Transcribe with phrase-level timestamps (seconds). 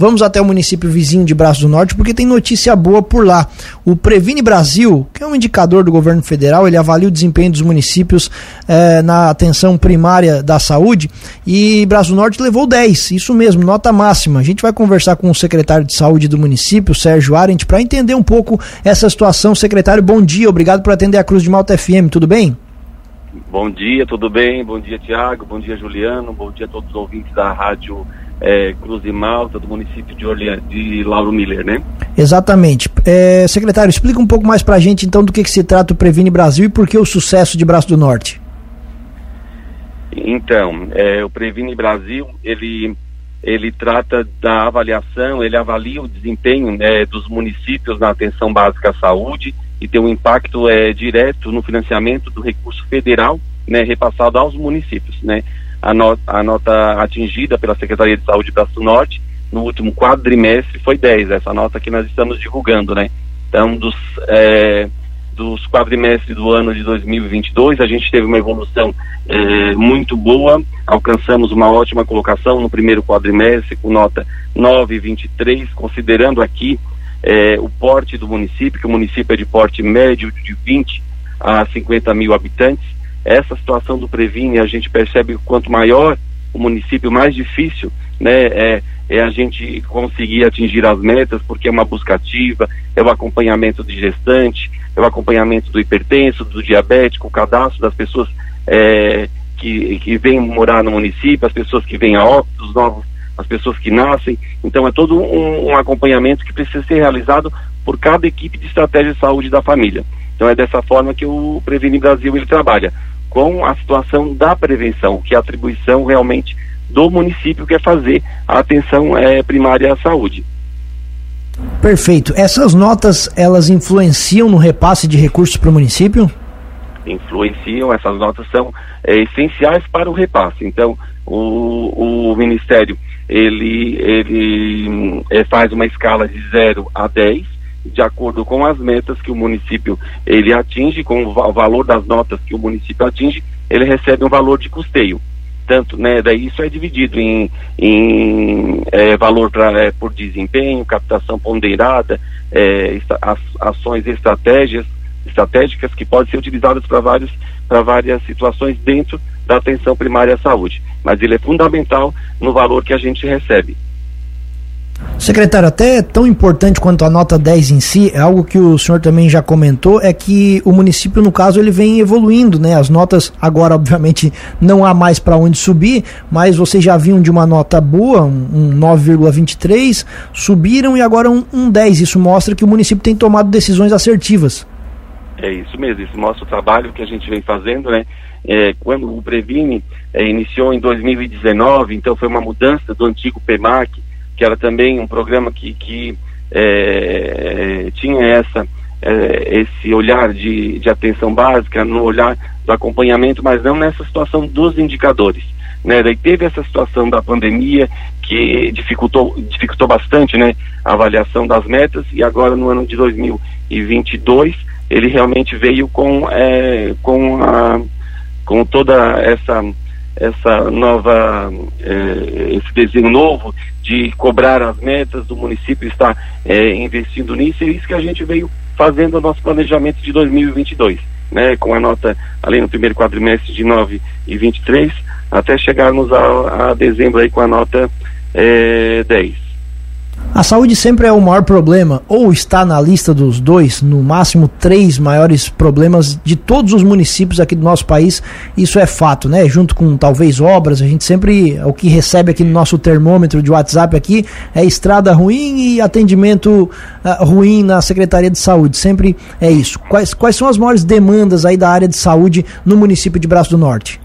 [0.00, 3.46] Vamos até o município vizinho de Braço do Norte porque tem notícia boa por lá.
[3.84, 7.60] O Previne Brasil, que é um indicador do governo federal, ele avalia o desempenho dos
[7.60, 8.30] municípios
[8.66, 11.10] eh, na atenção primária da saúde
[11.46, 14.40] e Braço do Norte levou 10, isso mesmo, nota máxima.
[14.40, 18.14] A gente vai conversar com o secretário de saúde do município, Sérgio Arendt, para entender
[18.14, 19.54] um pouco essa situação.
[19.54, 22.56] Secretário, bom dia, obrigado por atender a Cruz de Malta FM, tudo bem?
[23.52, 24.64] Bom dia, tudo bem?
[24.64, 25.44] Bom dia, Tiago.
[25.44, 26.32] Bom dia, Juliano.
[26.32, 28.06] Bom dia a todos os ouvintes da rádio
[28.40, 31.82] é, Cruz de Malta, do município de, Orleans, de Lauro Miller, né?
[32.16, 32.88] Exatamente.
[33.04, 35.92] É, secretário, explica um pouco mais para a gente, então, do que, que se trata
[35.92, 38.40] o Previne Brasil e por que o sucesso de Braço do Norte.
[40.12, 42.96] Então, é, o Previne Brasil, ele,
[43.42, 48.94] ele trata da avaliação, ele avalia o desempenho né, dos municípios na atenção básica à
[48.94, 54.54] saúde e tem um impacto é, direto no financiamento do recurso federal né, repassado aos
[54.54, 55.16] municípios.
[55.22, 55.44] Né?
[55.82, 55.92] A,
[56.26, 61.52] a nota atingida pela Secretaria de Saúde Braço Norte no último quadrimestre foi 10, essa
[61.52, 62.94] nota que nós estamos divulgando.
[62.94, 63.10] Né?
[63.48, 63.96] Então, dos,
[64.28, 64.88] é,
[65.32, 68.94] dos quadrimestres do ano de 2022, a gente teve uma evolução
[69.28, 76.78] é, muito boa, alcançamos uma ótima colocação no primeiro quadrimestre com nota 9,23, considerando aqui
[77.22, 81.02] é, o porte do município, que o município é de porte médio de 20
[81.38, 82.84] a 50 mil habitantes.
[83.24, 86.16] Essa situação do Previne, a gente percebe que quanto maior
[86.52, 91.70] o município, mais difícil né, é, é a gente conseguir atingir as metas, porque é
[91.70, 97.28] uma busca ativa, é o acompanhamento de gestante, é o acompanhamento do hipertenso, do diabético,
[97.28, 98.28] o cadastro das pessoas
[98.66, 103.10] é, que, que vêm morar no município, as pessoas que vêm a óbito, os novos
[103.40, 104.38] as pessoas que nascem.
[104.62, 107.50] Então é todo um, um acompanhamento que precisa ser realizado
[107.84, 110.04] por cada equipe de estratégia de saúde da família.
[110.36, 112.92] Então é dessa forma que o Previne Brasil ele trabalha
[113.30, 116.56] com a situação da prevenção, que é a atribuição realmente
[116.90, 120.44] do município que é fazer a atenção é, primária à saúde.
[121.80, 122.34] Perfeito.
[122.36, 126.30] Essas notas elas influenciam no repasse de recursos para o município?
[127.06, 127.92] Influenciam.
[127.92, 128.74] Essas notas são
[129.04, 130.64] é, essenciais para o repasse.
[130.64, 132.98] Então o, o Ministério
[133.28, 137.46] ele, ele é, faz uma escala de 0 a 10,
[137.84, 142.40] de acordo com as metas que o município ele atinge, com o valor das notas
[142.46, 145.20] que o município atinge, ele recebe um valor de custeio.
[145.66, 151.38] Tanto, né, daí isso é dividido em, em é, valor pra, é, por desempenho, captação
[151.38, 152.20] ponderada,
[152.50, 153.00] é,
[153.60, 154.84] ações estratégias,
[155.24, 157.30] estratégicas que podem ser utilizadas para vários
[157.68, 160.82] para várias situações dentro da atenção primária à saúde.
[161.04, 163.76] Mas ele é fundamental no valor que a gente recebe.
[165.20, 169.02] Secretário, até tão importante quanto a nota 10 em si, é algo que o senhor
[169.02, 172.74] também já comentou, é que o município, no caso, ele vem evoluindo, né?
[172.74, 177.30] As notas agora, obviamente, não há mais para onde subir, mas vocês já vinham de
[177.30, 182.00] uma nota boa, um 9,23, subiram e agora um, um 10.
[182.00, 184.66] Isso mostra que o município tem tomado decisões assertivas.
[185.36, 188.06] É isso mesmo, isso mostra o trabalho que a gente vem fazendo, né?
[188.42, 189.84] É, quando o Previne
[190.14, 194.02] é, iniciou em 2019, então foi uma mudança do antigo PEMAC,
[194.40, 196.16] que era também um programa que, que
[196.50, 198.66] é, tinha essa,
[199.02, 204.46] é, esse olhar de, de atenção básica, no olhar do acompanhamento, mas não nessa situação
[204.46, 205.44] dos indicadores.
[205.84, 206.02] Né?
[206.02, 207.86] Daí teve essa situação da pandemia
[208.22, 214.56] que dificultou, dificultou bastante né, a avaliação das metas e agora no ano de 2022
[214.88, 217.78] ele realmente veio com, é, com, a,
[218.46, 219.62] com toda essa,
[220.20, 221.50] essa nova,
[221.80, 226.14] é, esse desenho novo de cobrar as metas do município está
[226.44, 230.12] é, investindo nisso, e é isso que a gente veio fazendo o nosso planejamento de
[230.12, 231.00] 2022,
[231.32, 234.92] né, com a nota, além no primeiro quadrimestre de 9,23,
[235.30, 237.90] até chegarmos a, a dezembro aí com a nota
[238.34, 239.49] é, 10.
[240.32, 244.46] A saúde sempre é o maior problema, ou está na lista dos dois, no máximo
[244.46, 248.22] três maiores problemas de todos os municípios aqui do nosso país.
[248.56, 249.48] Isso é fato, né?
[249.48, 253.50] Junto com talvez obras, a gente sempre o que recebe aqui no nosso termômetro de
[253.50, 254.24] WhatsApp aqui
[254.54, 256.70] é estrada ruim e atendimento
[257.04, 258.76] uh, ruim na Secretaria de Saúde.
[258.76, 259.80] Sempre é isso.
[259.80, 263.50] Quais, quais são as maiores demandas aí da área de saúde no município de Braço
[263.50, 264.00] do Norte?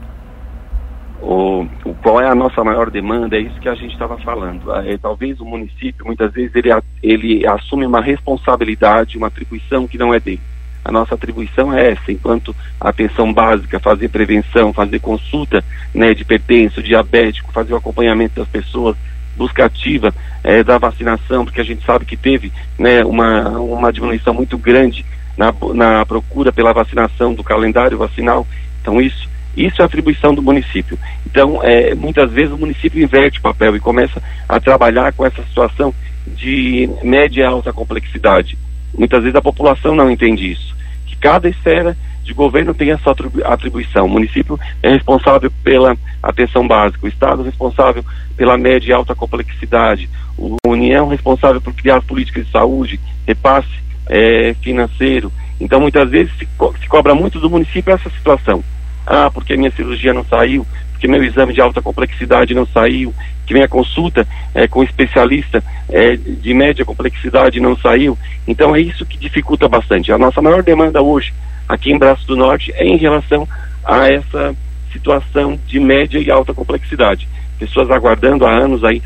[1.25, 4.72] O, o, qual é a nossa maior demanda, é isso que a gente estava falando.
[4.75, 6.69] É, talvez o município, muitas vezes, ele,
[7.01, 10.39] ele assume uma responsabilidade, uma atribuição que não é dele.
[10.83, 16.83] A nossa atribuição é essa, enquanto atenção básica, fazer prevenção, fazer consulta né, de pertenço,
[16.83, 18.95] diabético, fazer o acompanhamento das pessoas,
[19.36, 20.13] busca ativa
[20.44, 25.04] é, da vacinação, porque a gente sabe que teve né, uma, uma diminuição muito grande
[25.36, 28.45] na, na procura pela vacinação do calendário vacinal.
[28.80, 30.98] Então isso Isso é atribuição do município.
[31.25, 35.44] Então, é, muitas vezes o município inverte o papel e começa a trabalhar com essa
[35.44, 35.94] situação
[36.28, 38.57] de média e alta complexidade.
[38.98, 40.75] Muitas vezes a população não entende isso.
[41.06, 43.16] Que cada esfera de governo tem a sua
[43.46, 44.06] atribuição.
[44.06, 48.04] O município é responsável pela atenção básica, o Estado é responsável
[48.36, 53.69] pela média e alta complexidade, a União é responsável por criar políticas de saúde, repasse
[54.08, 55.31] é, financeiro.
[55.62, 58.63] Então, muitas vezes se, co se cobra muito do município essa situação.
[59.06, 63.13] Ah, porque minha cirurgia não saiu, porque meu exame de alta complexidade não saiu,
[63.46, 68.18] que minha consulta é, com especialista é, de média complexidade não saiu.
[68.48, 70.12] Então é isso que dificulta bastante.
[70.12, 71.34] A nossa maior demanda hoje
[71.68, 73.48] aqui em Braço do Norte é em relação
[73.84, 74.56] a essa
[74.92, 77.28] situação de média e alta complexidade.
[77.60, 79.01] Pessoas aguardando há anos aí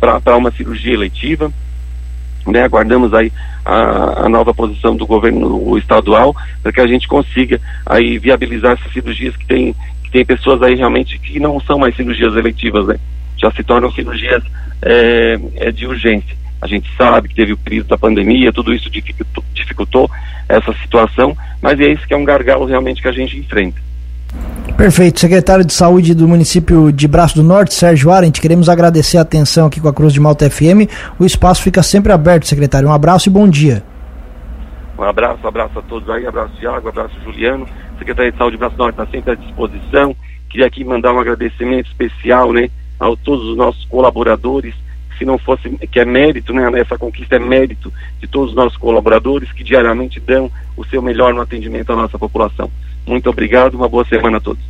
[0.00, 1.52] para uma cirurgia eletiva,
[2.50, 3.32] né, aguardamos aí
[3.64, 8.92] a, a, nova posição do governo estadual para que a gente consiga aí viabilizar essas
[8.92, 12.96] cirurgias que tem, que tem pessoas aí realmente que não são mais cirurgias eletivas, né?
[13.36, 14.42] Já se tornam cirurgias
[14.82, 16.36] é, é de urgência.
[16.60, 20.10] A gente sabe que teve o período da pandemia, tudo isso dificultou, dificultou
[20.48, 23.80] essa situação, mas é isso que é um gargalo realmente que a gente enfrenta.
[24.76, 25.20] Perfeito.
[25.20, 29.66] Secretário de Saúde do município de Braço do Norte, Sérgio Arendt, queremos agradecer a atenção
[29.66, 30.88] aqui com a Cruz de Malta FM.
[31.18, 32.88] O espaço fica sempre aberto, secretário.
[32.88, 33.82] Um abraço e bom dia.
[34.98, 37.66] Um abraço, um abraço a todos aí, abraço Tiago, abraço Juliano.
[37.98, 40.14] Secretaria de Saúde de Braço do Norte está sempre à disposição.
[40.48, 42.68] Queria aqui mandar um agradecimento especial, né,
[42.98, 44.74] a todos os nossos colaboradores
[45.18, 48.78] se não fosse, que é mérito, né, essa conquista é mérito de todos os nossos
[48.78, 52.70] colaboradores que diariamente dão o seu melhor no atendimento à nossa população.
[53.08, 54.62] Muito obrigado, uma boa semana a todos.